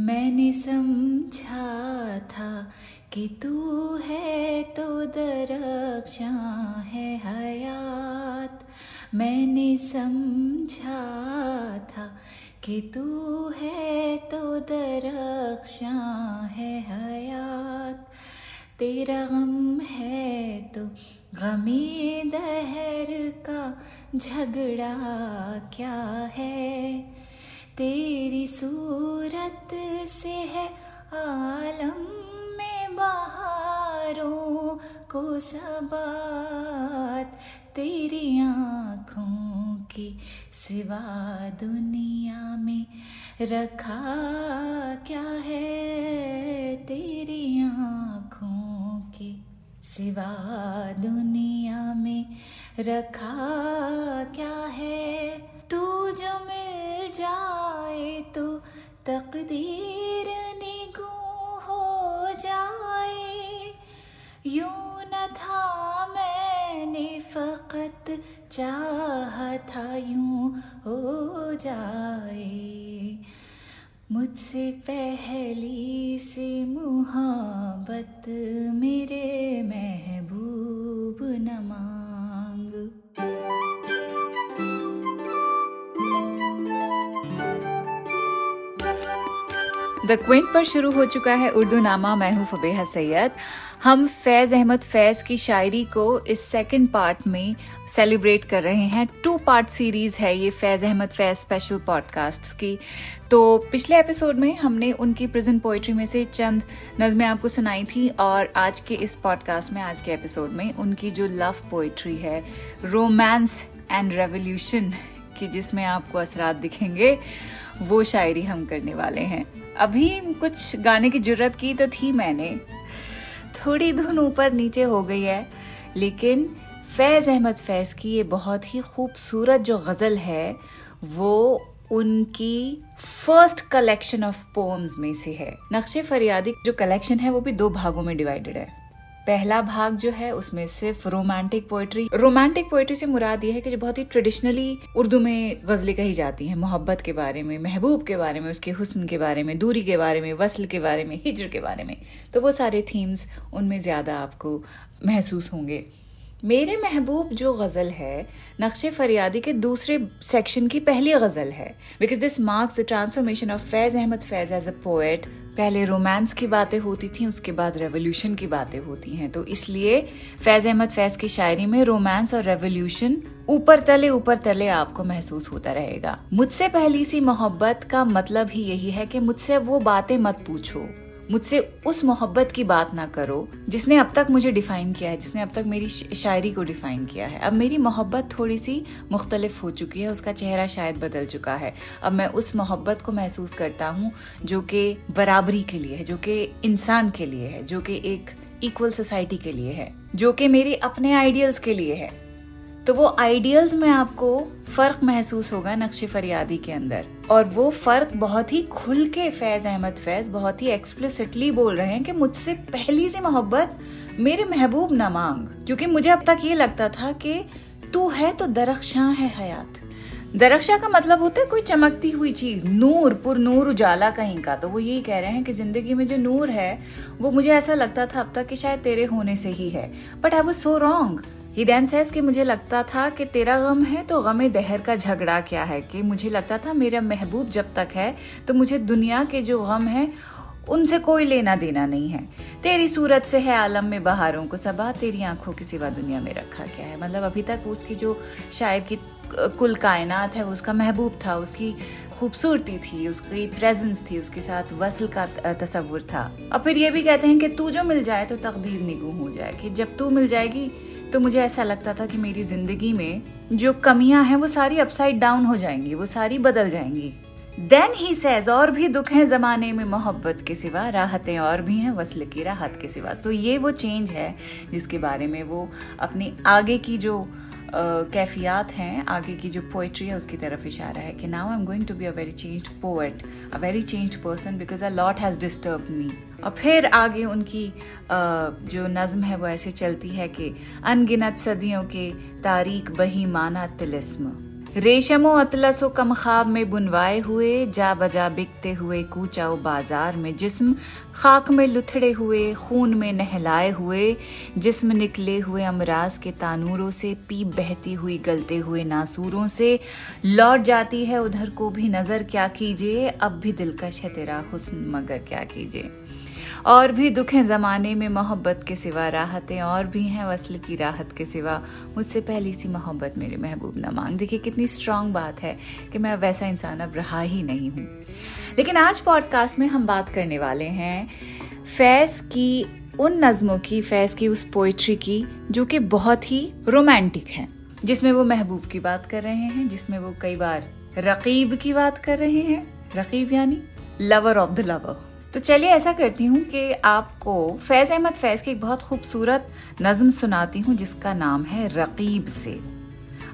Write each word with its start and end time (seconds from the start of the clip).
मैंने 0.00 0.52
समझा 0.52 2.18
था 2.18 2.72
कि 3.12 3.28
तू 3.42 3.96
है 3.96 4.62
तो 4.62 5.04
दरक्षा 5.04 6.30
है 6.86 7.16
हयात। 7.16 8.68
मैंने 9.14 9.78
समझा 9.78 11.02
था 11.78 12.16
कि 12.64 12.80
तू 12.80 13.48
है 13.48 14.16
तो 14.16 14.60
दरक्षा 14.60 15.90
है 16.52 16.80
हयात। 16.80 18.08
तेरा 18.78 19.26
गम 19.26 19.80
है 19.80 20.60
तो 20.62 20.84
गमी 21.34 22.22
दहर 22.26 23.06
का 23.50 23.82
झगड़ा 24.16 24.94
क्या 25.76 26.02
है? 26.34 27.17
तेरी 27.78 28.46
सूरत 28.46 29.68
से 30.08 30.28
है 30.28 30.66
आलम 31.14 32.00
में 32.58 32.96
बहारों 32.96 34.76
को 35.12 35.40
सबात। 35.40 37.38
तेरी 37.76 38.40
आँखों 38.40 39.74
की 39.84 40.18
सिवा 40.52 41.48
दुनिया 41.48 42.56
में 42.56 42.86
रखा 43.42 44.04
क्या 45.06 45.22
है? 45.22 46.76
तेरी 46.76 47.62
आँखों 47.62 49.00
की 49.00 49.46
सिवा 49.82 50.36
दुनिया 50.92 51.94
में 51.94 52.36
रखा 52.78 53.36
क्या 54.24 54.66
है? 54.66 55.17
तकदीर 59.08 60.26
निगू 60.56 61.12
हो 61.58 61.84
जाए। 62.40 63.72
यूँ 64.46 65.02
न 65.04 65.26
था 65.32 65.62
मैंने 66.06 67.20
फकत 67.20 68.10
चाह 68.50 69.56
था 69.56 69.96
यूँ 69.96 70.50
हो 70.58 71.54
जाए। 71.54 73.18
मुझसे 74.12 74.70
पहली 74.72 76.18
से 76.18 76.64
मुहब्बत 76.64 78.28
मेरे 78.74 79.62
महबूब 79.62 81.18
न 81.22 81.58
मांग। 81.62 82.72
द 90.06 90.16
क्विंट 90.16 90.44
पर 90.54 90.64
शुरू 90.64 90.90
हो 90.90 91.04
चुका 91.04 91.32
है 91.34 91.48
उर्दू 91.50 91.80
नामा 91.80 92.14
मैं 92.16 92.30
हूँ 92.32 92.44
फबेहा 92.46 92.84
सैयद। 92.84 93.30
हम 93.82 94.06
फैज 94.06 94.52
अहमद 94.54 94.80
फैज 94.80 95.22
की 95.22 95.36
शायरी 95.36 95.82
को 95.84 96.18
इस 96.20 96.40
सेकंड 96.40 96.88
पार्ट 96.88 97.26
में 97.26 97.54
सेलिब्रेट 97.94 98.44
कर 98.44 98.62
रहे 98.62 98.86
हैं। 98.88 99.06
टू 99.24 99.36
पार्ट 99.38 99.68
सीरीज़ 99.68 100.16
है 100.18 100.36
ये 100.36 100.50
फैज 100.50 100.84
अहमद 100.84 101.08
फैज 101.08 101.36
स्पेशल 101.36 101.78
पॉडकास्ट्स 101.78 102.52
की। 102.52 102.78
तो 103.30 103.58
पिछले 103.72 103.98
एपिसोड 103.98 104.36
में 104.36 104.56
हमने 104.56 104.92
उनकी 104.92 105.26
प्रेजेंट 105.26 105.62
पोइट्री 105.62 105.94
में 105.94 106.06
से 106.06 106.24
चंद 106.24 106.62
नज़में 107.00 107.26
आपको 107.26 107.48
सुनाई 107.48 107.84
थी 107.84 108.08
और 108.08 108.52
आज 108.56 108.80
के 108.80 108.94
इस 108.94 109.16
पॉडकास्ट 109.16 109.72
में, 109.72 109.82
आज 109.82 110.02
के 110.02 110.12
एपिसोड 110.12 110.52
में 110.52 110.72
उनकी 110.74 111.10
जो 111.10 111.26
लव 111.26 111.54
पोइट्री 111.70 112.16
है 112.16 112.42
रोमांस 112.84 113.66
एंड 113.92 114.12
रेवोल्यूशन 114.12 114.92
की 115.38 115.48
जिसमें 115.48 115.84
आपको 115.84 116.18
असरात 116.18 116.56
दिखेंगे, 116.56 117.18
वो 117.82 118.02
शायरी 118.04 118.42
हम 118.42 118.64
करने 118.64 118.94
वाले 118.94 119.20
हैं। 119.20 119.44
अभी 119.74 120.08
कुछ 120.40 120.76
गाने 120.76 121.10
की 121.10 121.18
ज़रूरत 121.18 121.56
की 121.56 121.74
तो 121.74 121.86
थी 121.88 122.12
मैंने। 122.12 122.60
थोड़ी 123.56 123.92
धुन 123.92 124.18
ऊपर 124.18 124.52
नीचे 124.52 124.82
हो 124.82 125.02
गई 125.02 125.22
है, 125.22 125.48
लेकिन 125.96 126.56
फैज़ 126.96 127.30
अहमद 127.30 127.56
फैज़ 127.56 127.94
की 127.94 128.10
ये 128.10 128.22
बहुत 128.22 128.74
ही 128.74 128.80
खूबसूरत 128.80 129.60
जो 129.60 129.78
गज़ल 129.78 130.16
है, 130.16 130.56
वो 131.04 131.66
उनकी 131.92 132.82
फ़र्स्ट 132.98 133.60
कलेक्शन 133.60 134.24
ऑफ़ 134.24 134.44
पोम्स 134.54 134.94
में 134.98 135.12
से 135.12 135.32
है। 135.32 135.56
नक्शे 135.72 136.02
फरियादी 136.02 136.54
जो 136.64 136.72
कलेक्शन 136.72 137.18
है, 137.18 137.30
वो 137.30 137.40
भी 137.40 137.52
दो 137.52 137.70
भागों 137.70 138.02
में 138.02 138.16
डिवाइडेड 138.16 138.56
है। 138.56 138.77
पहला 139.28 139.60
भाग 139.62 139.96
जो 139.96 140.10
है 140.10 140.30
उसमें 140.32 140.66
सिर्फ़ 140.66 141.08
रोमांटिक 141.08 141.68
पोइट्री 141.68 142.06
रोमांटिक 142.14 142.68
पोइट्री 142.70 142.96
से 142.96 143.06
मुराद 143.06 143.44
ये 143.44 143.50
है 143.52 143.60
कि 143.60 143.70
जो 143.70 143.78
बहुत 143.78 143.98
ही 143.98 144.04
ट्रेडिशनली 144.04 144.78
उर्दू 144.96 145.18
में 145.20 145.60
गजलें 145.64 145.94
कही 145.96 146.12
जाती 146.14 146.46
हैं, 146.48 146.56
मोहब्बत 146.56 147.00
के 147.00 147.12
बारे 147.12 147.42
में, 147.42 147.58
महबूब 147.58 148.06
के 148.06 148.16
बारे 148.16 148.40
में, 148.40 148.50
उसके 148.50 148.70
हुस्न 148.70 149.06
के 149.06 149.18
बारे 149.18 149.42
में, 149.42 149.58
दूरी 149.58 149.82
के 149.82 149.96
बारे 149.96 150.20
में, 150.20 150.32
वसल 150.34 150.66
के 150.66 150.78
बारे 150.80 151.04
में, 151.04 151.20
हिजर 151.24 151.48
के 151.48 151.60
बारे 151.60 151.84
में 151.84 151.96
तो 152.34 152.40
वो 152.40 152.52
सारे 152.52 152.82
थीम्स 152.94 153.26
उनमें 153.52 153.78
ज़्यादा 153.80 154.18
आपको 154.18 154.62
महसूस 155.06 155.52
होंगे। 155.52 155.84
मेरे 156.44 156.76
महबूब 156.76 157.28
जो 157.34 157.52
गज़ल 157.54 157.88
है, 157.90 158.26
नक्शे 158.60 158.90
फरियादी 158.90 159.40
के 159.40 159.52
दूसरे 159.54 159.98
सेक्शन 160.22 160.66
की 160.68 160.80
पहली 160.80 161.12
गज़ल 161.14 161.50
है 161.52 161.68
because 162.00 162.20
this 162.20 162.40
marks 162.42 162.80
the 162.80 162.84
transformation 162.88 163.50
of 163.50 163.66
Faiz 163.66 163.96
Ahmad 163.96 164.22
Faiz 164.22 164.54
as 164.54 164.68
a 164.68 164.72
poet 164.84 165.26
पहले 165.58 165.84
रोमांस 165.84 166.32
की 166.32 166.46
बातें 166.46 166.78
होती 166.78 167.08
थी, 167.08 167.26
उसके 167.26 167.52
बाद 167.52 167.78
रेवोल्यूशन 167.78 168.34
की 168.34 168.46
बातें 168.46 168.78
होती 168.78 169.10
हैं। 169.10 169.30
तो 169.30 169.44
इसलिए 169.44 170.00
फैज 170.44 170.66
अहमद 170.66 170.88
फैज 170.88 171.16
की 171.16 171.28
शायरी 171.28 171.66
में 171.66 171.82
रोमांस 171.84 172.34
और 172.34 172.42
रेवोल्यूशन 172.42 173.16
ऊपर 173.48 173.80
तले 173.80 174.08
ऊपर 174.08 174.36
तले 174.36 174.68
आपको 174.68 175.04
महसूस 175.04 175.48
होता 175.52 175.72
रहेगा। 175.72 176.18
मुझसे 176.32 176.68
पहली 176.68 177.04
सी 177.04 177.20
मोहब्बत 177.20 177.84
का 177.90 178.04
मतलब 178.04 178.50
ही 178.50 178.62
यही 178.62 178.90
है 178.90 179.06
कि 179.06 179.20
मुझसे 179.20 179.58
वो 179.58 179.80
बातें 179.80 180.18
मत 180.18 180.44
पूछो। 180.46 180.86
मुझसे 181.30 181.78
उस 181.86 182.04
मोहब्बत 182.04 182.52
की 182.52 182.64
बात 182.64 182.94
ना 182.94 183.06
करो, 183.06 183.48
जिसने 183.68 183.96
अब 183.96 184.12
तक 184.14 184.26
मुझे 184.30 184.52
डिफाइन 184.52 184.92
किया 184.92 185.10
है, 185.10 185.16
जिसने 185.16 185.42
अब 185.42 185.50
तक 185.54 185.64
मेरी 185.66 185.88
शायरी 185.88 186.52
को 186.52 186.62
डिफाइन 186.62 187.06
किया 187.06 187.26
है। 187.26 187.38
अब 187.38 187.52
मेरी 187.52 187.78
मोहब्बत 187.78 188.28
थोड़ी 188.38 188.58
सी 188.58 188.84
मुख्तलिफ़ 189.12 189.62
हो 189.62 189.70
चुकी 189.70 190.00
है, 190.00 190.08
उसका 190.08 190.32
चेहरा 190.32 190.66
शायद 190.66 190.96
बदल 190.96 191.26
चुका 191.26 191.54
है। 191.54 191.74
अब 192.02 192.12
मैं 192.12 192.26
उस 192.26 192.56
मोहब्बत 192.56 193.02
को 193.02 193.12
महसूस 193.12 193.52
करता 193.52 193.88
हूँ, 193.88 194.12
जो 194.44 194.60
कि 194.60 194.98
बराबरी 195.10 195.62
के 195.62 195.78
लिए 195.78 195.96
है, 195.96 196.04
जो 196.04 196.16
कि 196.16 196.52
इंसान 196.64 197.10
के 197.10 197.26
लिए 197.26 197.46
है, 197.46 197.62
जो 197.62 197.80
कि 197.80 198.02
एक 198.04 198.30
इक्वल 198.62 198.90
सोसाइटी 198.90 199.36
के 199.36 199.52
लिए 199.52 199.72
है, 199.72 199.94
जो 200.14 200.32
कि 200.32 200.48
मेरे 200.48 200.74
अपने 200.74 201.12
आइडियल्स 201.12 201.58
के 201.58 201.74
लिए 201.74 201.94
है। 201.94 202.27
तो 202.88 202.92
वो 202.94 203.06
आइडियल्स 203.18 203.72
में 203.74 203.88
आपको 203.88 204.28
फ़र्क 204.68 205.02
महसूस 205.04 205.52
होगा 205.52 205.74
नक्शे 205.76 206.06
फरियादी 206.06 206.56
के 206.56 206.72
अंदर। 206.72 207.06
और 207.30 207.44
वो 207.44 207.68
फ़र्क 207.70 208.12
बहुत 208.16 208.52
ही 208.52 208.62
खुल 208.62 209.04
के 209.08 209.28
फैज 209.30 209.66
अहमद 209.66 209.96
फैज 209.96 210.28
बहुत 210.28 210.62
ही 210.62 210.66
एक्सप्लिसिटली 210.66 211.50
बोल 211.50 211.76
रहे 211.76 211.86
हैं 211.86 212.02
कि 212.04 212.12
मुझसे 212.12 212.54
पहली 212.54 213.08
सी 213.08 213.20
मोहब्बत 213.20 213.78
मेरे 214.18 214.44
महबूब 214.44 214.92
न 214.92 215.08
मांग। 215.12 215.46
क्योंकि 215.66 215.86
मुझे 215.86 216.10
अब 216.10 216.22
तक 216.26 216.38
ये 216.44 216.54
लगता 216.54 216.88
था 216.88 217.12
कि 217.12 217.34
तू 217.92 218.08
है 218.08 218.32
तो 218.32 218.46
दरख्शा 218.46 219.02
है 219.02 219.28
हयात। 219.36 219.80
दरख्शा 220.36 220.76
का 220.76 220.88
मतलब 220.88 221.20
होता 221.20 221.40
है 221.40 221.46
कोई 221.46 221.60
चमकती 221.60 222.10
हुई 222.10 222.32
चीज़, 222.32 222.66
नूर 222.66 223.14
पुर 223.14 223.38
नूर 223.38 223.68
उजाला 223.68 224.10
कहीं 224.10 224.38
का। 224.38 224.56
तो 224.56 224.68
वो 224.68 224.78
यही 224.78 225.00
कह 225.00 225.18
रहे 225.18 225.30
हैं 225.30 225.44
कि 225.44 225.52
ज़िंदगी 225.52 225.94
में 225.94 226.06
जो 226.06 226.16
नूर 226.16 226.50
है, 226.50 226.78
वो 227.20 227.30
मुझे 227.30 227.50
ऐसा 227.50 227.74
लगता 227.74 228.06
था 228.06 228.20
अब 228.20 228.32
तक 228.34 228.46
कि 228.46 228.56
शायद 228.56 228.80
तेरे 228.80 229.04
होने 229.04 229.36
से 229.36 229.48
ही 229.50 229.68
है। 229.70 229.90
But 230.22 230.34
I 230.34 230.40
was 230.40 230.52
so 230.52 230.76
wrong 230.78 231.22
he 231.58 231.64
then 231.64 231.86
says 231.86 232.10
कि 232.10 232.20
मुझे 232.20 232.42
लगता 232.44 232.82
था 232.84 233.08
कि 233.10 233.24
तेरा 233.24 233.58
गम 233.60 233.82
है 233.84 234.02
तो 234.06 234.20
गम 234.22 234.46
दहर 234.48 234.80
का 234.80 234.94
झगड़ा 234.96 235.40
क्या 235.40 235.62
है? 235.64 235.80
कि 235.82 236.02
मुझे 236.02 236.28
लगता 236.30 236.58
था 236.58 236.72
मेरा 236.72 237.00
महबूब 237.00 237.48
जब 237.48 237.74
तक 237.76 237.88
है 237.94 238.14
तो 238.48 238.54
मुझे 238.54 238.78
दुनिया 238.78 239.24
के 239.24 239.40
जो 239.42 239.58
गम 239.60 239.86
है, 239.86 240.12
उनसे 240.68 240.98
कोई 241.00 241.24
लेना 241.24 241.56
देना 241.56 241.86
नहीं 241.86 242.08
है। 242.08 242.22
तेरी 242.62 242.88
सूरत 242.88 243.24
से 243.24 243.38
है 243.38 243.56
आलम 243.56 243.84
में 243.84 244.02
बहारों 244.02 244.44
को 244.46 244.56
सबा, 244.56 244.90
तेरी 244.92 245.22
आँखों 245.24 245.52
की 245.52 245.64
सिवा 245.64 245.88
दुनिया 245.90 246.20
में 246.20 246.32
रखा 246.34 246.66
क्या 246.66 246.86
है? 246.86 247.00
मतलब 247.00 247.22
अभी 247.22 247.42
तक 247.42 247.64
उसकी 247.66 247.94
जो 247.94 248.18
शायर 248.52 248.80
की 248.82 248.98
कुल 249.58 249.74
कायनात 249.76 250.36
है 250.36 250.44
उसका 250.46 250.72
महबूब 250.72 251.18
था, 251.26 251.36
उसकी 251.36 251.74
खूबसूरती 252.18 252.78
थी, 252.78 253.06
उसकी 253.08 253.46
प्रेजेंस 253.48 254.10
थी, 254.10 254.18
उसके 254.18 254.40
साथ 254.40 254.72
वसल 254.74 255.08
का 255.08 255.26
तस्वुर 255.54 256.02
था। 256.02 256.22
और 256.52 256.58
फिर 256.58 256.78
ये 256.78 256.90
भी 256.90 257.02
कहते 257.02 257.26
हैं 257.26 257.38
कि 257.38 257.48
तू 257.48 257.70
जो 257.70 257.82
मिल 257.84 258.02
जाए 258.02 258.24
तो 258.26 258.36
तकदीर 258.36 258.80
निगू 258.82 259.10
हो 259.14 259.32
जाए, 259.32 259.52
कि 259.52 259.70
जब 259.70 259.96
तू 259.96 260.10
मिल 260.10 260.28
जाएगी 260.28 260.70
तो 261.12 261.20
मुझे 261.20 261.40
ऐसा 261.40 261.62
लगता 261.62 261.94
था 261.94 262.06
कि 262.06 262.18
मेरी 262.18 262.42
ज़िंदगी 262.42 262.92
में 262.92 263.22
जो 263.52 263.72
कमियाँ 263.72 264.24
हैं, 264.24 264.36
वो 264.36 264.46
सारी 264.46 264.78
अपसाइड 264.78 265.18
डाउन 265.18 265.44
हो 265.44 265.56
जाएँगी, 265.56 265.94
वो 265.94 266.06
सारी 266.06 266.38
बदल 266.38 266.70
जाएँगी। 266.70 267.12
देन 267.60 267.92
ही 267.96 268.14
सेज 268.14 268.48
और 268.48 268.70
भी 268.70 268.88
दुख 268.88 269.12
है 269.12 269.26
जमाने 269.26 269.72
में, 269.72 269.84
मोहब्बत 269.84 270.44
के 270.46 270.54
सिवा, 270.54 270.88
राहतें 270.88 271.38
और 271.38 271.62
भी 271.62 271.78
हैं, 271.78 271.90
वसल 271.90 272.24
की 272.24 272.42
राहत 272.42 272.78
के 272.82 272.88
सिवा। 272.88 273.12
तो 273.14 273.30
ये 273.30 273.58
वो 273.58 273.70
चेंज 273.70 274.10
है 274.10 274.34
जिसके 274.70 274.98
बारे 274.98 275.26
में 275.26 275.42
वो 275.42 275.68
अपनी 276.00 276.32
आगे 276.46 276.78
की 276.78 276.98
जो 276.98 277.28
कैफियात 277.74 278.72
हैं, 278.72 279.04
आगे 279.06 279.34
की 279.36 279.48
जो 279.50 279.60
पोइट्री 279.72 280.06
है, 280.08 280.16
उसकी 280.16 280.36
तरफ़ 280.36 280.66
इशारा 280.66 281.00
है 281.00 281.12
कि 281.12 281.26
now 281.26 281.48
I 281.48 281.54
am 281.54 281.64
going 281.64 281.86
to 281.86 281.94
be 281.94 282.04
a 282.04 282.10
very 282.12 282.32
change 282.32 282.68
poet 282.82 283.22
a 283.52 283.58
very 283.58 283.82
change 283.84 284.16
person 284.16 284.58
because 284.58 284.84
a 284.84 284.88
lot 284.90 285.20
has 285.20 285.40
disturb 285.40 285.86
me 285.90 286.10
और 286.44 286.50
फिर 286.52 286.86
आगे 286.86 287.24
उनकी 287.26 287.66
जो 288.10 288.86
नज़म 288.88 289.22
है, 289.22 289.36
वो 289.36 289.46
ऐसे 289.48 289.70
चलती 289.72 290.08
है 290.08 290.28
कि 290.30 290.54
अनगिनत 290.84 291.38
सदियों 291.38 291.82
के 291.86 292.10
तारीख 292.42 292.90
बही 292.90 293.26
माना 293.28 293.66
तिलिस्म। 293.78 294.47
रेशमो 294.76 295.30
अतलसो 295.30 295.88
कम 295.88 296.14
खाब 296.14 296.46
में 296.46 296.70
बुनवाए 296.70 297.18
हुए 297.18 297.66
जा 297.66 297.94
बजा 297.94 298.28
बिकते 298.28 298.72
हुए 298.72 299.02
कूचाओ 299.02 299.56
बाज़ार 299.56 300.16
में 300.16 300.36
जिस्म, 300.36 300.74
खाक 301.14 301.50
में 301.50 301.66
लुथड़े 301.66 302.12
हुए, 302.12 302.54
खून 302.54 302.94
में 302.94 303.12
नहलाए 303.12 303.70
हुए, 303.70 304.16
जिस्म 304.58 304.92
निकले 304.92 305.38
हुए 305.38 305.64
अमराज 305.64 306.18
के 306.18 306.30
तानूरों 306.30 306.90
से, 306.90 307.14
पीप 307.14 307.46
बहती 307.46 307.92
हुई 307.92 308.18
गलते 308.18 308.56
हुए 308.56 308.84
नासूरों 308.84 309.48
से, 309.48 309.80
लौट 310.24 310.60
जाती 310.60 311.04
है 311.04 311.22
उधर 311.22 311.50
को 311.50 311.70
भी 311.70 311.88
नज़र, 311.88 312.22
क्या 312.22 312.48
कीजिए? 312.48 313.08
अब 313.08 313.32
भी 313.32 313.52
दिलकश 313.52 314.00
है 314.00 314.10
तेरा 314.10 314.44
हुस्न, 314.52 314.84
मगर 314.88 315.18
क्या 315.18 315.44
कीजिए? 315.44 315.97
और 316.68 316.92
भी 316.92 317.10
दुख 317.10 317.32
है 317.32 317.44
ज़माने 317.44 317.94
में 317.94 318.08
मोहब्बत 318.08 318.64
के 318.68 318.76
सिवा 318.76 319.08
राहतें 319.08 319.60
और 319.60 319.86
भी 319.86 320.02
हैं, 320.02 320.24
वसल 320.24 320.58
की 320.58 320.76
राहत 320.76 321.12
के 321.12 321.24
सिवा। 321.24 321.62
मुझसे 321.96 322.20
पहली 322.20 322.52
सी 322.52 322.68
मोहब्बत 322.68 323.14
मेरे 323.18 323.36
महबूब 323.36 323.74
न 323.78 323.94
मांग। 323.94 324.18
देखिए 324.18 324.38
कितनी 324.38 324.66
स्ट्रांग 324.66 325.14
बात 325.14 325.42
है 325.42 325.58
कि 325.92 325.98
मैं 325.98 326.16
वैसा 326.16 326.46
इंसान 326.46 326.80
अब 326.80 326.92
रहा 326.94 327.20
ही 327.20 327.42
नहीं 327.42 327.70
हूँ। 327.70 327.84
लेकिन 328.58 328.76
आज 328.76 329.00
पॉडकास्ट 329.00 329.58
में 329.58 329.66
हम 329.66 329.86
बात 329.86 330.08
करने 330.08 330.38
वाले 330.38 330.64
हैं 330.64 331.08
फैज़ 331.76 332.22
की, 332.22 332.66
उन 332.98 333.24
नज़मों 333.24 333.58
की, 333.58 333.82
फैज़ 333.82 334.16
की 334.16 334.28
उस 334.28 334.44
पोइट्री 334.44 334.96
की, 334.96 335.26
जो 335.50 335.64
कि 335.64 335.78
बहुत 335.78 336.30
ही 336.30 336.52
रोमांटिक 336.68 337.28
है, 337.28 337.48
जिसमें 337.84 338.12
वो 338.12 338.24
महबूब 338.24 338.60
की 338.60 338.80
बात 338.80 339.06
कर 339.06 339.22
रहे 339.22 339.34
हैं, 339.34 339.68
जिसमें 339.68 339.98
वो 339.98 340.14
कई 340.20 340.36
बार 340.36 340.64
रकीब 340.98 341.54
की 341.54 341.72
बात 341.72 341.98
कर 341.98 342.18
रहे 342.18 342.40
हैं। 342.40 342.90
रकीब 342.96 343.32
यानी 343.32 343.62
लवर 344.00 344.38
ऑफ़ 344.38 344.50
द 344.50 344.60
लवर 344.60 345.07
तो 345.34 345.40
चलिए 345.40 345.70
ऐसा 345.70 345.92
करती 345.92 346.24
हूँ 346.24 346.38
कि 346.44 346.72
आपको 346.72 347.58
फैज़ 347.58 347.92
अहमद 347.92 348.12
फैज़ 348.12 348.42
की 348.42 348.50
एक 348.50 348.60
बहुत 348.60 348.82
खूबसूरत 348.82 349.48
नज़म 349.82 350.10
सुनाती 350.10 350.60
हूँ, 350.60 350.74
जिसका 350.74 351.12
नाम 351.14 351.42
है 351.44 351.66
रकीब 351.68 352.26
से। 352.26 352.58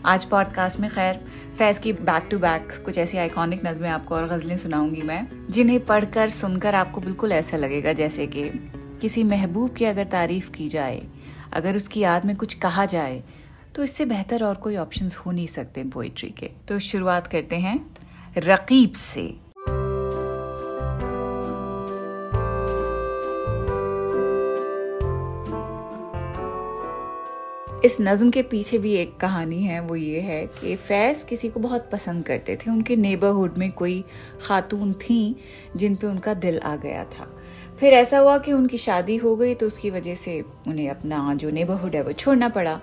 आज 0.07 0.25
पॉडकास्ट 0.25 0.81
में 0.81 0.91
खैर, 0.91 1.21
फैज़ 1.59 1.81
की 1.81 1.93
बैक 1.93 2.27
टू 2.31 2.39
बैक 2.39 2.73
कुछ 2.85 2.99
ऐसी 2.99 3.19
आइकॉनिक 3.19 3.65
नज़में 3.67 3.89
आपको 3.89 4.15
और 4.15 4.27
गज़लें 4.29 4.57
सुनाऊँगी 4.57 5.03
मैं, 5.03 5.27
जिन्हें 5.51 5.85
पढ़कर, 5.87 6.29
सुनकर 6.29 6.75
आपको 6.75 7.01
बिल्कुल 7.01 7.33
ऐसा 7.33 7.57
लगेगा 7.57 7.93
जैसे 7.93 8.27
कि 8.27 8.45
किसी 9.01 9.25
महबूब 9.25 9.75
की 9.75 9.85
अगर 9.85 10.05
तारीफ़ 10.05 10.51
की 10.51 10.69
जाए, 10.69 11.03
अगर 11.53 11.77
उसकी 11.77 12.01
याद 12.01 12.25
में 12.25 12.37
कुछ 12.37 12.55
कहा 12.55 12.87
जाए 12.87 13.23
तो 13.75 13.85
इससे 13.85 14.05
बेहतर 14.05 14.45
और 14.45 14.55
कोई 14.55 14.77
ऑप्शंस 14.77 15.17
हो 15.17 15.31
नहीं 15.31 15.47
सकते 15.47 15.85
पोइट्री 15.85 16.31
के। 16.31 16.51
तो 16.69 16.79
शुरुआत 16.79 17.27
करते 17.27 17.57
हैं 17.57 17.79
रकीब 18.39 18.93
से। 18.93 19.44
इस 27.85 27.97
नज़म 28.01 28.31
के 28.31 28.43
पीछे 28.43 28.79
भी 28.79 28.93
एक 28.93 29.17
कहानी 29.17 29.63
है, 29.63 29.81
वो 29.81 29.97
ये 29.97 30.21
है 30.21 30.47
कि 30.47 30.77
फैज़ 30.77 31.25
किसी 31.27 31.49
को 31.49 31.61
बहुत 31.61 31.89
पसंद 31.93 32.25
करते 32.25 32.57
थे। 32.57 32.71
उनके 32.71 32.97
नेबरहुड 32.97 33.59
में 33.59 33.71
कोई 33.73 34.05
खातून 34.43 34.93
थी 34.93 35.37
जिन 35.77 35.97
पे 35.97 36.07
उनका 36.07 36.35
दिल 36.35 36.59
आ 36.59 36.75
गया 36.77 37.03
था। 37.05 37.27
फिर 37.81 37.95
ऐसा 37.95 38.19
हुआ 38.19 38.37
कि 38.39 38.53
उनकी 38.53 38.79
शादी 38.79 39.17
हो 39.17 39.35
गई 39.37 39.55
तो 39.55 39.67
उसकी 39.67 39.91
वजह 39.91 40.15
से 40.15 40.41
उन्हें 40.69 40.89
अपना 40.91 41.35
जो 41.35 41.51
नेबरहुड 41.51 41.95
है 41.95 42.03
वो 42.03 42.13
छोड़ना 42.13 42.49
पड़ा। 42.49 42.81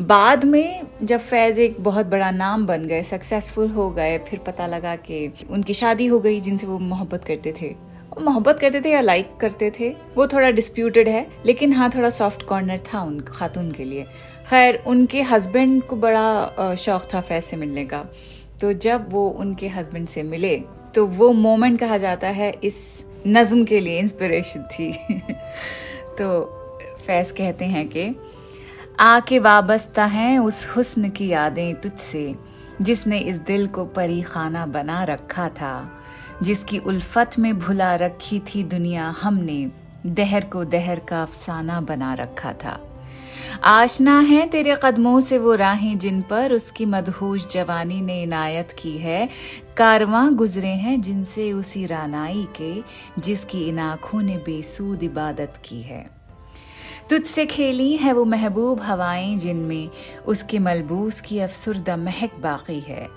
बाद 0.00 0.44
में 0.44 0.82
जब 1.02 1.18
फैज़ 1.18 1.60
एक 1.60 1.80
बहुत 1.80 2.06
बड़ा 2.06 2.30
नाम 2.30 2.66
बन 2.66 2.84
गए, 2.84 3.02
सक्सेसफुल 3.02 3.70
हो 3.70 3.90
गए, 3.90 4.18
फिर 4.18 4.38
पता 4.38 4.66
लगा 4.66 4.94
कि 4.96 5.32
उनकी 5.50 5.74
शादी 5.74 6.06
हो 6.06 6.20
गई 6.20 6.40
जिनसे 6.40 6.66
वो 6.66 6.78
मोहब्बत 6.78 7.24
करते 7.24 7.54
थे। 7.62 7.74
मोहब्बत 8.22 8.58
करते 8.60 8.80
थे 8.80 8.90
या 8.90 9.00
लाइक 9.00 9.36
करते 9.36 9.70
थे, 9.80 9.88
वो 10.16 10.26
थोड़ा 10.26 10.50
डिस्प्यूटेड 10.50 11.08
है, 11.08 11.26
लेकिन 11.46 11.72
हाँ 11.72 11.90
थोड़ा 11.90 12.10
सॉफ्ट 12.10 12.42
कॉर्नर 12.42 12.78
था 12.94 13.02
उन 13.02 13.18
खातून 13.20 13.70
के 13.72 13.84
लिए। 13.84 14.06
खैर, 14.50 14.82
उनके 14.86 15.22
हस्बैंड 15.22 15.82
को 15.82 15.96
बड़ा 15.96 16.74
शौक 16.74 17.08
था 17.14 17.20
फैज 17.20 17.44
से 17.44 17.56
मिलने 17.56 17.84
का। 17.84 18.04
तो 18.60 18.72
जब 18.72 19.12
वो 19.12 19.28
उनके 19.28 19.68
हस्बैंड 19.68 20.08
से 20.08 20.22
मिले 20.22 20.62
तो 20.94 21.06
वो 21.06 21.32
मोमेंट 21.32 21.80
कहा 21.80 21.96
जाता 21.96 22.28
है, 22.28 22.54
इस 22.64 23.04
नज्म 23.26 23.64
के 23.64 23.80
लिए 23.80 23.98
इंस्पिरेशन 23.98 24.62
थी। 24.62 24.92
तो 26.18 26.42
फैज 27.06 27.30
कहते 27.30 27.64
हैं 27.64 27.88
कि, 27.88 28.16
आके 29.00 29.38
वाबस्ता 29.38 30.04
हैं 30.04 30.38
उस 30.38 30.68
हुस्न 30.68 31.08
की 31.08 31.28
यादें 31.28 31.74
तुझसे, 31.74 32.34
जिसने 32.82 33.18
इस 33.18 33.36
दिल 33.36 33.68
को 33.68 33.84
परी 33.84 34.22
खाना 34.22 34.66
बना 34.66 35.04
रखा 35.04 35.48
था, 35.48 36.02
जिसकी 36.42 36.78
उल्फत 36.78 37.30
में 37.38 37.58
भुला 37.58 37.94
रखी 37.94 38.40
थी 38.40 38.62
दुनिया 38.62 39.14
हमने, 39.22 39.70
दहर 40.06 40.44
को 40.44 40.64
दहर 40.64 40.98
का 40.98 41.22
अफसाना 41.22 41.80
बना 41.80 42.14
रखा 42.14 42.52
था। 42.52 42.95
आशना 43.64 44.20
है 44.20 44.46
तेरे 44.46 44.76
कदमों 44.82 45.20
से 45.20 45.38
वो 45.38 45.54
राहें 45.54 45.98
जिन 45.98 46.22
पर 46.22 46.52
उसकी 46.52 46.86
मदहोश 46.86 47.46
जवानी 47.46 48.00
ने 48.00 48.22
इनायत 48.22 48.76
की 48.78 48.98
है। 48.98 49.28
कारवां 49.76 50.34
गुजरे 50.34 50.68
हैं 50.68 51.00
जिनसे 51.00 51.52
उसी 51.52 51.86
रानाई 51.86 52.48
के, 52.56 52.82
जिसकी 53.20 53.68
इन 53.68 53.78
आँखों 53.78 54.22
ने 54.22 54.36
बेसूद 54.36 55.02
इबादत 55.02 55.54
की 55.64 55.82
है। 55.82 56.10
तुझसे 57.10 57.46
खेली 57.46 57.96
है 57.96 58.12
वो 58.12 58.24
महबूब 58.24 58.80
हवाएँ 58.80 59.36
जिनमें 59.36 59.90
उसके 60.26 60.58
मलबूस 60.58 61.20
की 61.20 61.38
अफसुरदा 61.38 61.96
महक 61.96 62.30
बाकी 62.40 62.80
है। 62.80 63.08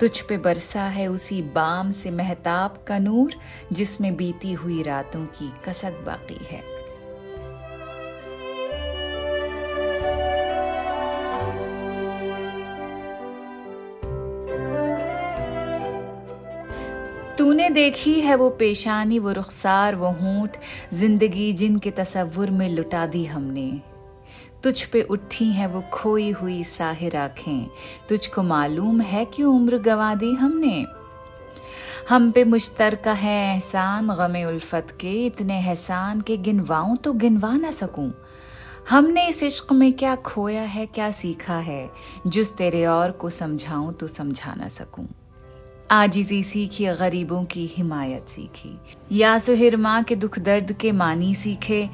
तुझ 0.00 0.20
पे 0.20 0.38
बरसा 0.38 0.82
है 0.82 1.06
उसी 1.06 1.42
बाम 1.42 1.92
से 1.92 2.10
महताब 2.10 2.84
का 2.86 2.98
नूर, 2.98 3.34
जिसमें 3.72 4.16
बीती 4.16 4.52
हुई 4.52 4.82
रातों 4.82 5.26
की 5.26 5.52
कसक 5.64 5.92
बाकी 6.06 6.44
है। 6.50 6.75
तूने 17.38 17.70
देखी 17.70 18.20
है 18.20 18.34
वो 18.34 18.50
पेशानी, 18.50 19.18
वो 19.18 19.32
रुखसार, 19.32 19.94
वो 19.94 20.06
होंठ, 20.06 20.56
ज़िंदगी 20.94 21.52
जिनके 21.52 21.90
तस्वुर 21.90 22.50
में 22.50 22.68
लुटा 22.68 23.06
दी 23.06 23.24
हमने। 23.24 23.80
तुझ 24.62 24.84
पे 24.84 25.02
उठी 25.02 25.52
है 25.52 25.66
वो 25.66 25.84
खोई 25.92 26.30
हुई 26.30 26.64
साहिर 26.64 27.16
आँखें। 27.16 27.66
तुझको 28.08 28.42
मालूम 28.42 29.00
है 29.00 29.24
क्यों 29.24 29.56
उम्र 29.56 29.78
गवा 29.78 30.14
दी 30.14 30.32
हमने। 30.32 30.86
हम 32.08 32.30
पे 32.30 32.44
मुश्तर 32.44 32.94
का 32.94 33.12
है 33.12 33.54
एहसान, 33.54 34.08
गमे 34.08 34.44
उल्फत 34.44 34.98
के। 35.00 35.26
इतने 35.26 35.58
एहसान 35.58 36.20
के 36.20 36.36
गिनवाऊं 36.36 36.96
तो 36.96 37.12
गिनवा 37.12 37.56
ना 37.56 37.70
सकूँ। 37.70 38.12
हमने 38.90 39.28
इस 39.28 39.42
इश्क 39.42 39.72
में 39.72 39.92
क्या 39.92 40.16
खोया 40.16 40.62
है, 40.62 40.86
क्या 40.86 41.10
सीखा 41.10 41.58
है? 41.58 41.90
जिस 42.26 42.56
तेरे 42.56 42.86
और 42.86 43.10
को 43.10 43.30
समझाऊं 43.30 43.92
तो 43.92 44.08
समझा 44.08 44.54
ना 44.54 44.68
सकूँ। 44.68 45.08
आजिजी 45.90 46.42
सीखी, 46.42 46.86
गरीबों 46.86 47.44
की 47.44 47.66
हिमायत 47.66 48.28
सीखी। 48.28 48.78
या 49.12 49.38
सुहिर 49.38 49.76
माँ 49.76 50.02
के 50.02 50.16
दुख 50.16 50.38
दर्द 50.38 50.72
के 50.72 50.92
मानी 50.92 51.34
सीखे, 51.34 51.90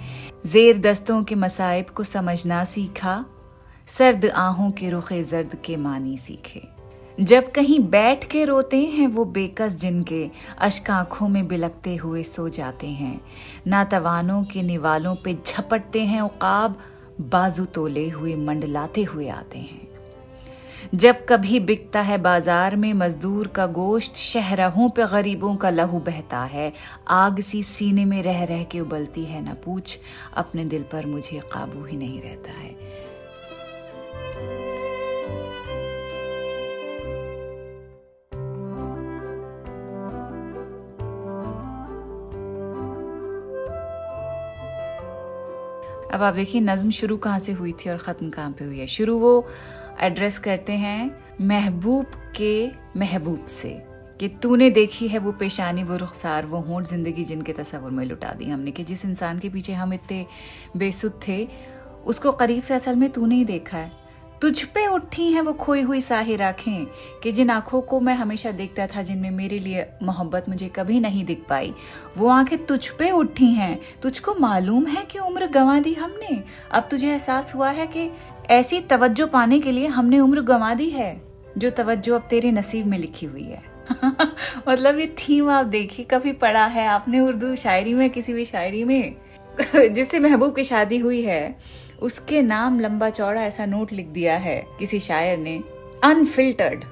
जेर 0.47 0.79
दस्तों 0.79 1.25
के 1.25 1.35
मसाइब 1.35 1.87
को 1.87 2.05
समझना 2.05 2.65
सीखा, 2.65 3.25
सर्द 3.87 4.27
आहों 4.27 4.71
के 4.71 4.91
रुखे 4.91 5.23
जर्द 5.23 5.59
के 5.65 5.77
मानी 5.77 6.19
सीखे। 6.19 6.69
जब 7.21 7.53
कहीं 7.53 7.81
बैठ 7.81 8.25
के 8.25 8.45
रोते 8.45 8.85
हैं 8.85 9.07
वो 9.07 9.25
बेकस 9.25 9.77
जिनके 9.77 10.31
अश्क 10.59 10.91
आँखों 10.91 11.29
में 11.29 11.49
बिलकते 11.49 11.97
हुए 11.97 12.23
सो 12.23 12.49
जाते 12.49 12.87
हैं। 12.87 13.21
नातवानों 13.67 14.45
के 14.45 14.63
निवालों 14.63 15.15
पे 15.15 15.39
झपटते 15.47 16.05
हैं 16.05 16.21
उकाब, 16.21 16.79
बाजू 17.21 17.65
तोले 17.65 18.09
हुए 18.09 18.37
मंडलाते 18.37 19.03
हुए 19.03 19.29
आते 19.29 19.59
हैं। 19.59 19.92
जब 20.93 21.25
कभी 21.29 21.59
बिकता 21.61 22.01
है 22.01 22.17
बाज़ार 22.19 22.75
में, 22.77 22.93
मजदूर 22.95 23.47
का 23.49 23.67
गोश्त 23.67 24.17
शहरों 24.17 24.89
पे 24.89 25.07
गरीबों 25.07 25.55
का 25.57 25.71
लहू 25.71 25.99
बहता 25.99 26.43
है। 26.45 26.73
आग 27.09 27.41
सी 27.41 27.63
सीने 27.63 28.05
में 28.05 28.23
रह 28.23 28.43
रह 28.45 28.65
के 28.65 28.81
उबलती 28.81 29.25
है 29.25 29.41
ना 29.45 29.55
पूछ, 29.55 29.99
अपने 30.35 30.65
दिल 30.65 30.83
पर 30.83 31.07
मुझे 31.07 31.41
काबू 31.53 31.85
ही 31.85 31.97
नहीं 31.97 32.21
रहता 32.21 32.53
है। 32.53 32.71
अब 46.13 46.23
आप 46.23 46.35
देखिए, 46.35 46.61
नज्म 46.61 46.91
शुरू 46.91 47.17
कहाँ 47.17 47.39
से 47.39 47.53
हुई 47.53 47.73
थी 47.73 47.91
और 47.91 47.97
ख़त्म 47.99 48.31
कहाँ 48.31 48.51
पे 48.51 48.65
हुई 48.65 48.79
है? 48.79 48.87
शुरू 48.87 49.19
वो 49.19 49.41
एड्रेस 50.03 50.39
करते 50.39 50.73
हैं 50.73 51.17
महबूब 51.41 52.07
के 52.37 52.71
महबूब 52.97 53.47
से, 53.47 53.71
कि 54.21 54.29
तूने 54.43 54.71
देखी 54.71 55.09
है 55.09 55.19
वो 55.19 55.33
पेशानी, 55.33 55.83
वो 55.83 55.97
रुखसार, 55.97 56.47
वो 56.47 56.61
होंठ 56.61 56.87
ज़िंदगी 56.87 57.25
जिनके 57.25 57.53
तस्वर 57.53 57.91
में 57.91 58.05
लुटा 58.05 58.33
दी 58.33 58.45
हमने, 58.45 58.71
कि 58.71 58.85
जिस 58.85 59.05
इंसान 59.05 59.39
के 59.39 59.49
पीछे 59.49 59.73
हम 59.73 59.95
इतने 59.95 60.25
बेसुध 60.77 61.21
थे, 61.29 61.47
उसको 62.07 62.33
करीब 62.33 62.63
से 62.63 62.75
असल 62.75 62.97
में 62.97 63.09
तूने 63.11 63.35
ही 63.35 63.45
देखा 63.45 63.79
है। 63.79 64.02
तुझ 64.43 64.63
पे 64.63 64.87
उठी 64.87 65.33
हैं 65.33 65.41
वो 65.41 65.53
खोई 65.53 65.81
हुई 65.81 66.01
साही 66.01 66.37
राखें 66.37 66.87
कि 67.23 67.33
जिन 67.33 67.51
आँखों 67.51 67.81
को 67.81 68.01
मैं 68.01 68.15
हमेशा 68.15 68.51
देखता 68.51 68.87
था, 68.87 69.03
जिनमें 69.03 69.31
मेरे 69.31 69.59
लिए 69.59 69.87
मोहब्बत 70.03 70.49
मुझे 70.49 70.69
कभी 70.69 71.01
नहीं 71.01 71.25
दिख 71.25 71.43
पाई, 71.49 71.75
वो 72.19 72.29
आँखें 72.29 72.67
तुझ 72.67 72.89
पे 72.89 73.11
उठी 73.11 73.47
हैं। 73.47 73.81
तुझको 74.03 74.35
मालूम 74.35 74.87
है 74.87 75.05
कि 75.05 75.19
उम्र 75.19 75.47
गंवा 75.47 75.79
दी 75.79 75.95
हमने? 75.95 76.45
अब 76.73 76.89
तुझे 76.91 77.11
एहसास 77.11 77.55
हुआ 77.55 77.71
है 77.71 77.87
कि 77.87 78.11
ऐसी 78.51 78.81
तवज्जो 78.81 79.27
पाने 79.27 79.61
के 79.61 79.73
लिए 79.73 79.87
हमने 79.87 80.19
उम्र 80.19 80.41
गंवा 80.41 80.75
दी 80.75 80.91
है, 80.91 81.23
जो 81.59 81.71
तवज्जो 81.71 82.15
अब 82.15 82.27
तेरे 82.31 82.53
नसीब 82.53 82.87
में 82.87 82.99
लिखी 82.99 83.27
हुई 83.27 83.45
है? 83.45 83.63
मतलब 84.69 84.99
ये 84.99 85.07
थीम 85.07 85.51
आप 85.51 85.67
देखिए 85.67 86.07
कभी 86.11 86.33
पढ़ा 86.33 86.67
है? 86.67 86.87
आपने 86.87 87.21
उर्दू 87.21 87.57
शायरी 87.57 87.95
में, 87.95 88.11
किसी 88.11 88.33
भी 88.33 88.45
शायरी 88.45 88.85
में, 88.85 89.17
जिससे 89.77 90.19
महबूब 90.19 90.57
की 90.57 90.65
शादी 90.65 90.99
हुई 90.99 91.23
है 91.23 91.59
उसके 92.03 92.43
नाम 92.43 92.81
लंबा 92.81 93.11
चौड़ा 93.11 93.43
ऐसा 93.43 93.67
नोट 93.67 93.93
लिख 93.93 94.07
दिया 94.09 94.37
है 94.39 94.57
किसी 94.79 95.01
शायर 95.01 95.39
ने 95.39 95.63
अनफिल्टर्ड 96.05 96.85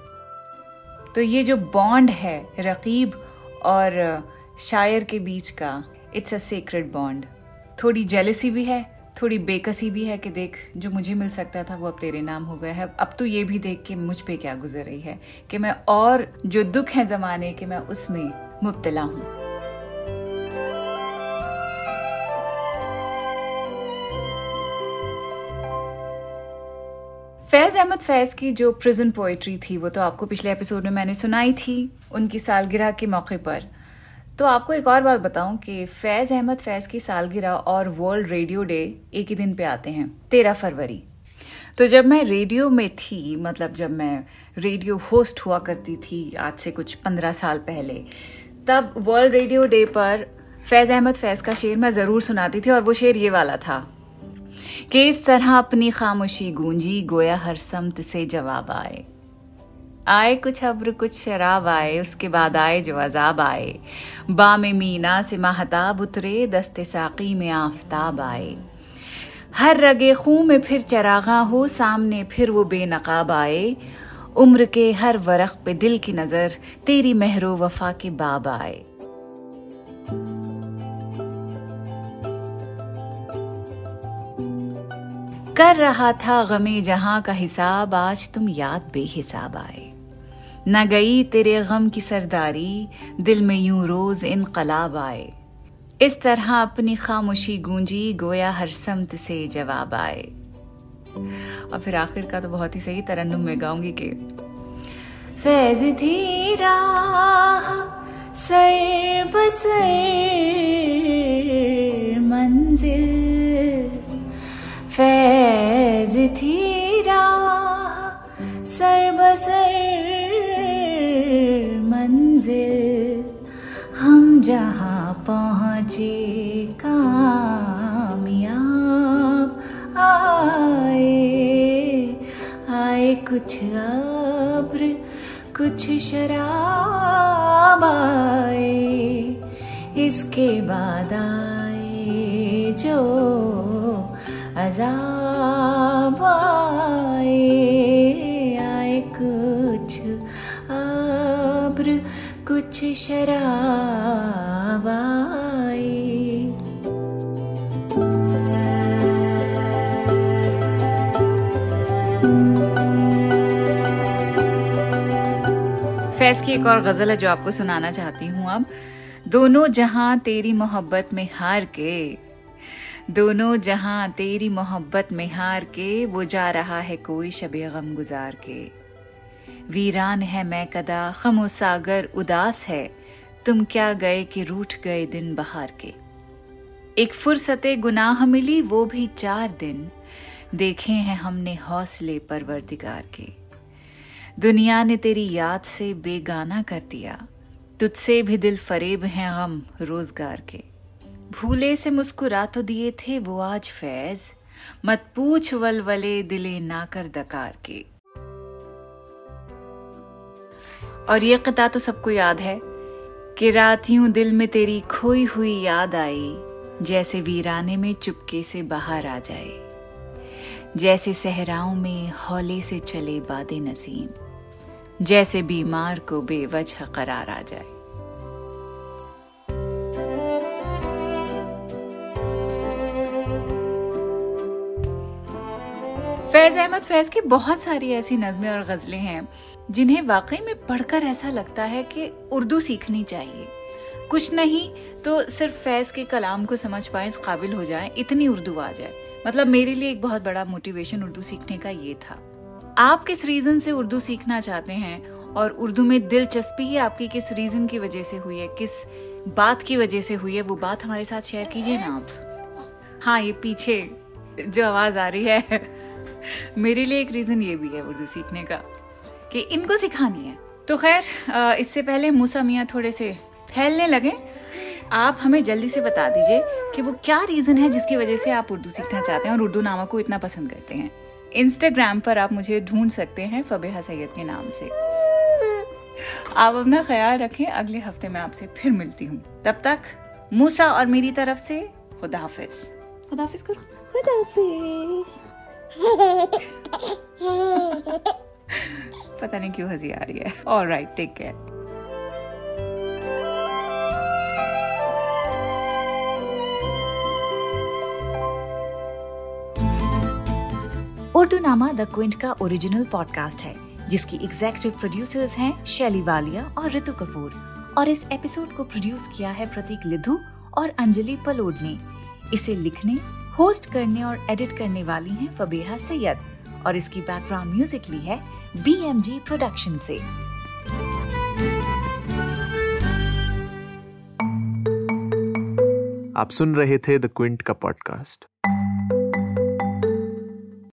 तो 1.15 1.21
ये 1.21 1.43
जो 1.43 1.57
बॉन्ड 1.57 2.11
है, 2.11 2.47
रकीब 2.61 3.15
और 3.65 3.93
शायर 4.59 5.05
के 5.05 5.19
बीच 5.19 5.51
का 5.53 5.73
इट्स 6.17 6.35
अ 6.35 6.39
सीक्रेट 6.39 6.93
बॉन्ड 6.93 7.25
थोड़ी 7.83 8.05
जेलसी 8.05 8.51
भी 8.51 8.65
है, 8.65 8.83
थोड़ी 9.23 9.39
बेकसी 9.41 9.91
भी 9.91 10.05
है 10.05 10.19
कि 10.19 10.31
देख, 10.31 10.57
जो 10.77 10.91
मुझे 10.91 11.15
मिल 11.15 11.29
सकता 11.29 11.63
था 11.65 11.77
वो 11.77 11.87
अब 11.87 11.97
तेरे 12.01 12.21
नाम 12.23 12.45
हो 12.45 12.57
गया 12.57 12.73
है। 12.73 12.87
अब 13.01 13.15
तो 13.19 13.25
ये 13.25 13.45
भी 13.45 13.59
देख 13.59 13.83
के 13.87 13.95
मुझ 13.97 14.21
पे 14.21 14.37
क्या 14.37 14.55
गुजर 14.55 14.85
रही 14.85 15.01
है, 15.01 15.19
कि 15.51 15.59
मैं 15.59 15.75
और 15.89 16.27
जो 16.47 16.63
दुख 16.65 16.91
है 16.91 17.05
जमाने 17.07 17.53
के 17.53 17.67
मैं 17.67 17.79
उसमें 17.79 18.25
मुबतला 18.65 19.03
हूँ। 19.03 19.40
अहमद 27.81 27.99
फैज 27.99 28.33
की 28.35 28.51
जो 28.53 28.71
प्रिजन 28.73 29.11
पोएट्री 29.11 29.57
थी, 29.59 29.77
वो 29.77 29.89
तो 29.89 30.01
आपको 30.01 30.27
पिछले 30.27 30.51
एपिसोड 30.53 30.85
में 30.85 30.91
मैंने 30.91 31.15
सुनाई 31.15 31.53
थी 31.53 31.75
उनकी 32.13 32.39
सालगिरह 32.39 32.91
के 32.93 33.07
मौके 33.07 33.37
पर। 33.37 33.63
तो 34.39 34.45
आपको 34.47 34.73
एक 34.73 34.89
और 34.89 35.03
बात 35.03 35.21
बताऊँ 35.21 35.57
कि 35.59 35.85
फैज 35.87 36.33
अहमद 36.33 36.59
फैज 36.59 36.87
की 36.87 37.01
सालगिरह 37.01 37.51
और 37.51 37.89
वर्ल्ड 37.99 38.29
रेडियो 38.29 38.65
डे 38.65 38.81
एक 39.15 39.29
ही 39.29 39.35
दिन 39.35 39.55
पे 39.55 39.65
आते 39.65 39.91
हैं, 39.91 40.09
तेरह 40.31 40.53
फरवरी। 40.55 41.03
तो 41.79 41.87
जब 41.87 42.07
मैं 42.07 42.23
रेडियो 42.25 42.69
में 42.71 42.89
थी 42.91 43.37
मतलब 43.39 43.73
जब 43.73 43.91
मैं 43.93 44.25
रेडियो 44.57 44.97
होस्ट 45.13 45.41
हुआ 45.41 45.59
करती 45.61 45.97
थी 45.99 46.21
आज 46.39 46.59
से 46.59 46.71
कुछ 46.71 46.95
पंद्रह 46.97 47.33
साल 47.33 47.59
पहले, 47.61 47.95
तब 48.69 48.93
वर्ल्ड 48.99 49.33
रेडियो 49.33 49.65
डे 49.67 49.85
पर 49.87 50.27
फैज 50.67 50.91
अहमद 50.91 51.15
फैज 51.15 51.41
का 51.41 51.55
शेर 51.55 51.77
मैं 51.77 51.91
ज़रूर 51.93 52.23
सुनाती 52.23 52.61
थी 52.61 52.71
और 52.71 52.83
वो 52.83 52.93
शेर 52.93 53.17
ये 53.17 53.31
वाला 53.31 53.57
था। 53.59 53.81
कि 54.93 55.09
इस 55.09 55.27
तरह 55.27 55.59
अपनी 55.59 55.91
खामोशी 55.91 56.53
गूंजी, 56.53 57.03
गोया 57.03 57.37
हर 57.37 57.57
समत 57.57 58.01
से 58.01 58.27
जवाब 58.27 58.71
आए। 58.71 59.05
आए 60.09 60.37
कुछ 60.37 60.65
अब्र, 60.65 60.91
कुछ 60.91 61.13
शराब 61.13 61.67
आए, 61.67 61.99
उसके 61.99 62.29
बाद 62.29 62.57
आए 62.57 62.81
जो 62.81 62.97
अजाब 62.97 63.41
आए। 63.41 63.79
बाम 64.31 64.61
मीना 64.61 65.23
से 65.23 65.37
महताब 65.37 66.01
उतरे, 66.01 66.47
दस्ते 66.47 66.85
साकी 66.85 67.35
में 67.35 67.51
आफताब 67.51 68.21
आए। 68.21 68.57
हर 69.57 69.77
रगे 69.77 70.15
खूं 70.15 70.45
में 70.45 70.61
फिर 70.61 70.81
चरागा 70.81 71.41
हो, 71.41 71.69
सामने 71.69 72.25
फिर 72.25 72.51
वो 72.51 72.65
बेनकाब 72.65 73.31
आए। 73.31 73.77
उम्र 74.37 74.65
के 74.65 74.93
हर 74.93 75.19
वरख 75.19 75.57
पे 75.65 75.75
दिल 75.75 75.99
की 75.99 76.13
नज़र, 76.13 76.51
तेरी 76.87 77.15
मेहरो 77.15 77.57
वफा 77.57 77.93
के 77.93 78.11
बाब 78.11 78.49
आए। 78.49 78.83
कर 85.61 85.77
रहा 85.77 86.13
था 86.13 86.45
गमे 86.45 86.81
जहाँ 86.81 87.23
का 87.23 87.33
हिसाब, 87.33 87.95
आज 87.95 88.33
तुम 88.33 88.49
याद 88.49 88.91
बेहिसाब 88.95 89.57
आए। 89.57 89.93
न 90.69 90.85
गई 90.85 91.25
तेरे 91.25 91.65
गम 91.65 91.89
की 91.89 92.01
सरदारी, 92.01 92.89
दिल 93.21 93.43
में 93.43 93.61
यूँ 93.61 93.87
रोज 93.87 94.25
इनकलाब 94.25 94.97
आए। 94.97 95.33
इस 96.03 96.23
तरह 96.23 96.63
अपनी 96.63 96.97
खामोशी 96.97 97.59
गूंजी, 97.59 98.13
गोया 98.15 98.51
हर 98.51 98.69
समत 98.69 99.15
से 99.17 99.49
जवाब 99.49 99.95
आए। 99.95 100.23
और 101.73 101.83
फिर 101.85 101.97
आखिर 101.97 102.27
का 102.27 102.41
तो 102.41 102.49
बहुत 102.49 102.75
ही 102.75 102.81
सही 102.81 103.03
तरन्नुम 103.03 103.41
में 103.41 103.61
गाऊँगी 103.61 103.93
कि 103.93 104.11
फैज 105.43 105.83
राह, 106.61 107.75
सर 108.35 109.25
बसर, 109.25 109.89
मंजिल। 112.21 113.40
थी 116.29 116.57
राह 117.03 117.95
सर 118.67 119.11
बसर 119.11 119.73
मंजिल। 121.83 123.25
हम 123.99 124.41
जहाँ 124.41 125.13
पहुँचे 125.27 126.15
कामयाब 126.81 127.61
आए 129.99 131.07
आए 132.75 133.15
कुछ 133.29 133.51
अब्र, 133.65 134.81
कुछ 135.57 135.91
शराब 136.01 137.85
आए। 137.85 138.79
इसके 140.07 140.51
बाद 140.63 141.13
आए 141.13 142.75
जो 142.79 142.99
अजाब 146.23 146.27
आए 146.27 147.41
कुछ 152.47 152.95
शराब 152.95 154.89
फैज 166.19 166.43
की 166.43 166.53
एक 166.53 166.67
और 166.67 166.81
गज़ल 166.81 167.11
है 167.11 167.17
जो 167.17 167.29
आपको 167.29 167.51
सुनाना 167.51 167.91
चाहती 167.91 168.27
हूँ 168.27 168.51
अब। 168.51 168.65
दोनों 169.29 169.67
जहाँ 169.67 170.19
तेरी 170.19 170.53
मोहब्बत 170.53 171.09
में 171.15 171.29
हार 171.35 171.65
के 171.65 172.30
दोनों 173.11 173.57
जहाँ 173.57 174.11
तेरी 174.11 174.49
मोहब्बत 174.49 175.09
में 175.13 175.33
हार 175.33 175.65
के, 175.65 176.07
वो 176.07 176.25
जा 176.25 176.51
रहा 176.51 176.81
है 176.81 176.97
कोई 176.97 177.31
शबे 177.31 177.71
गम 177.71 177.95
गुजार 177.95 178.35
के। 178.35 178.71
वीरान 179.71 180.23
है 180.23 180.45
मैं 180.45 180.67
कदा 180.67 181.13
खमो 181.13 181.49
सागर 181.49 182.05
उदास 182.05 182.67
है। 182.69 182.97
तुम 183.47 183.65
क्या 183.65 183.93
गए 183.93 184.25
कि 184.25 184.45
रूठ 184.45 184.75
गए 184.85 185.07
दिन 185.07 185.35
बहार 185.35 185.73
के। 185.81 185.95
एक 187.03 187.15
फुर्सते 187.15 187.77
गुनाह 187.77 188.27
मिली, 188.27 188.63
वो 188.63 188.85
भी 188.85 189.07
चार 189.07 189.51
दिन। 189.51 189.91
देखे 190.55 190.93
हैं 190.93 191.17
हमने 191.17 191.55
हौसले 191.55 192.19
परवरदिगार 192.19 193.05
के। 193.15 193.29
दुनिया 194.39 194.85
ने 194.85 194.97
तेरी 194.97 195.31
याद 195.33 195.61
से 195.61 195.95
बेगाना 195.95 196.63
कर 196.63 196.83
दिया। 196.91 197.27
तुझसे 197.81 198.23
भी 198.23 198.37
दिल 198.37 198.57
फरेब 198.57 199.05
हैं 199.05 199.31
गम 199.33 199.63
रोज़गार 199.81 200.43
के। 200.49 200.70
भूले 201.31 201.75
से 201.77 201.91
मुस्कुरा 201.91 202.45
तो 202.47 202.63
दिए 202.63 202.91
थे 202.99 203.19
वो 203.19 203.39
आज 203.41 203.69
फैज। 203.71 204.23
मत 204.87 205.05
पूछ 205.17 205.53
वलवले 205.55 206.23
दिले 206.23 206.59
ना 206.61 206.85
कर 206.85 207.07
दकार 207.09 207.57
के। 207.65 207.85
और 211.09 211.25
ये 211.25 211.39
कता 211.39 211.69
तो 211.69 211.79
सबको 211.79 212.11
याद 212.11 212.41
है 212.41 212.59
कि 213.39 213.51
रात 213.51 213.91
यूँ 213.91 214.09
दिल 214.09 214.33
में 214.33 214.47
तेरी 214.49 214.81
खोई 214.91 215.25
हुई 215.25 215.55
याद 215.61 215.95
आई, 215.95 216.35
जैसे 216.83 217.21
वीराने 217.21 217.77
में 217.77 217.93
चुपके 217.95 218.43
से 218.43 218.63
बाहर 218.63 219.07
आ 219.07 219.19
जाए, 219.19 219.59
जैसे 220.77 221.15
सहराओं 221.15 221.75
में 221.75 222.13
हौले 222.19 222.61
से 222.61 222.79
चले 222.79 223.21
बादे 223.21 223.61
नसीम, 223.61 224.09
जैसे 225.03 225.43
बीमार 225.43 225.99
को 225.99 226.23
बेवजह 226.23 226.87
करार 226.87 227.31
आ 227.31 227.41
जाए। 227.43 227.80
फैज 236.33 236.59
अहमद 236.59 236.83
फैज 236.83 237.09
की 237.09 237.21
बहुत 237.21 237.61
सारी 237.61 237.91
ऐसी 237.93 238.17
नज़में 238.17 238.51
और 238.51 238.65
गज़लें 238.65 238.99
हैं, 238.99 239.29
जिन्हें 239.71 240.03
वाकई 240.03 240.37
में 240.37 240.67
पढ़कर 240.67 241.03
ऐसा 241.03 241.29
लगता 241.29 241.63
है 241.63 241.83
कि 241.83 242.13
उर्दू 242.33 242.61
सीखनी 242.61 243.05
चाहिए। 243.05 243.49
कुछ 244.11 244.35
नहीं 244.35 244.75
तो 245.05 245.23
सिर्फ़ 245.23 245.55
फैज 245.55 245.91
के 245.91 246.05
कलाम 246.05 246.45
को 246.45 246.57
समझ 246.57 246.87
पाए, 246.87 247.09
इस 247.09 247.17
काबिल 247.17 247.53
हो 247.53 247.65
जाए, 247.65 247.91
इतनी 247.99 248.29
उर्दू 248.29 248.59
आ 248.59 248.73
जाए। 248.73 248.93
मतलब 249.27 249.47
मेरे 249.47 249.75
लिए 249.75 249.91
एक 249.91 250.03
बहुत 250.03 250.23
बड़ा 250.23 250.45
मोटिवेशन 250.45 251.03
उर्दू 251.03 251.23
सीखने 251.23 251.59
का 251.59 251.71
ये 251.71 251.95
था। 251.95 252.21
आप 252.79 253.05
किस 253.05 253.25
रीजन 253.25 253.59
से 253.59 253.71
उर्दू 253.71 254.01
सीखना 254.01 254.41
चाहते 254.41 254.73
हैं? 254.73 255.11
और 255.11 255.51
उर्दू 255.51 255.85
में 255.85 256.09
दिलचस्पी 256.09 256.63
ही 256.63 256.77
आपकी 256.77 257.09
किस 257.09 257.33
रीजन 257.33 257.67
की 257.67 257.79
वजह 257.79 258.03
से 258.03 258.17
हुई 258.17 258.39
है? 258.39 258.49
किस 258.49 258.71
बात 259.37 259.63
की 259.63 259.77
वजह 259.77 260.01
से 260.01 260.15
हुई 260.15 260.37
है? 260.37 260.43
वो 260.43 260.57
बात 260.57 260.85
हमारे 260.85 261.05
साथ 261.05 261.21
शेयर 261.21 261.49
कीजिए 261.49 261.79
ना 261.79 261.97
आप। 261.97 262.09
हाँ 263.03 263.21
ये 263.21 263.33
पीछे 263.33 263.91
जो 264.41 264.67
आवाज़ 264.67 264.99
आ 264.99 265.09
रही 265.09 265.25
है। 265.25 265.80
मेरे 266.59 266.85
लिए 266.85 267.01
एक 267.01 267.11
रीजन 267.13 267.43
ये 267.43 267.57
भी 267.57 267.69
है 267.69 267.83
उर्दू 267.83 268.07
सीखने 268.07 268.43
का 268.43 268.57
कि 269.33 269.41
इनको 269.41 269.77
सिखानी 269.77 270.25
है। 270.25 270.37
तो 270.69 270.77
खैर 270.77 271.03
इससे 271.59 271.83
पहले 271.83 272.11
मूसा 272.11 272.43
मियाँ 272.43 272.67
थोड़े 272.75 272.93
से 272.93 273.13
फैलने 273.51 273.87
लगे। 273.87 274.13
आप 274.93 275.19
हमें 275.21 275.43
जल्दी 275.45 275.69
से 275.69 275.81
बता 275.81 276.09
दीजिए 276.09 276.41
कि 276.75 276.83
वो 276.83 276.93
क्या 277.05 277.23
रीजन 277.25 277.59
है 277.59 277.69
जिसकी 277.69 277.97
वजह 277.97 278.17
से 278.17 278.31
आप 278.31 278.53
उर्दू 278.53 278.71
सीखना 278.71 279.01
चाहते 279.01 279.29
हैं 279.29 279.35
और 279.35 279.43
उर्दू 279.43 279.61
नामा 279.61 279.85
को 279.85 280.01
इतना 280.01 280.19
पसंद 280.19 280.51
करते 280.51 280.75
हैं। 280.75 280.91
इंस्टाग्राम 281.35 282.01
पर 282.01 282.19
आप 282.19 282.33
मुझे 282.33 282.61
ढूंढ 282.61 282.91
सकते 282.91 283.23
हैं 283.25 283.43
फबेहा 283.43 283.81
सैयद 283.81 284.09
के 284.17 284.25
नाम 284.25 284.49
से। 284.51 284.69
आप 286.37 286.55
अपना 286.55 286.83
ख्याल 286.83 287.19
रखें, 287.19 287.45
अगले 287.47 287.79
हफ़्ते 287.79 288.09
में 288.09 288.21
आपसे 288.21 288.47
फिर 288.57 288.73
मिलती 288.73 289.05
हूँ। 289.05 289.43
तब 289.45 289.61
तक 289.65 289.81
मूसा 290.33 290.67
और 290.67 290.87
मेरी 290.87 291.11
तरफ़ 291.13 291.39
से 291.39 291.61
खुदाफिज 292.01 292.51
खुदाफिज 293.11 293.43
करो। 293.43 293.63
खुदाफिज 293.93 295.21
पता 299.21 299.39
नहीं 299.39 299.51
क्यों 299.51 299.71
हँसी 299.71 299.91
आ 299.91 299.99
रही 299.99 300.19
है। 300.19 300.33
All 300.47 300.67
right 300.67 300.95
take 300.97 301.15
care 301.15 301.51
Urdu 311.17 311.39
Nama 311.39 311.73
the 311.73 311.81
Quint 311.81 312.15
का 312.15 312.35
ओरिजिनल 312.43 312.85
पॉडकास्ट 312.85 313.41
है, 313.41 313.55
जिसकी 313.89 314.17
एग्जेक्टिव 314.17 314.73
प्रोड्यूसर्स 314.73 315.37
हैं 315.37 315.65
शैली 315.65 316.03
वालिया 316.03 316.55
और 316.59 316.71
ऋतु 316.71 316.93
कपूर 316.93 317.33
और 317.79 317.89
इस 317.89 318.07
एपिसोड 318.13 318.57
को 318.57 318.65
प्रोड्यूस 318.65 319.09
किया 319.09 319.31
है 319.31 319.47
प्रतीक 319.47 319.79
लिधु 319.87 320.19
और 320.59 320.73
अंजलि 320.79 321.17
पलोड 321.27 321.57
ने 321.63 321.79
इसे 322.35 322.55
लिखने 322.55 323.20
होस्ट 323.41 323.71
करने 323.73 324.03
और 324.03 324.27
एडिट 324.31 324.53
करने 324.53 324.83
वाली 324.83 325.11
हैं 325.11 325.29
फबेहा 325.37 325.77
सैयद 325.77 326.19
और 326.67 326.77
इसकी 326.77 327.01
बैकग्राउंड 327.01 327.55
म्यूज़िक 327.55 327.83
ली 327.91 327.99
है 327.99 328.21
बी 328.57 328.75
एम 328.87 329.01
जी 329.03 329.19
प्रोडक्शन 329.27 329.79
से। 329.79 329.97
आप 336.21 336.31
सुन 336.31 336.55
रहे 336.55 336.79
थे 336.79 336.99
द 336.99 337.11
क्विंट 337.17 337.43
का 337.43 337.53
पॉडकास्ट 337.53 338.27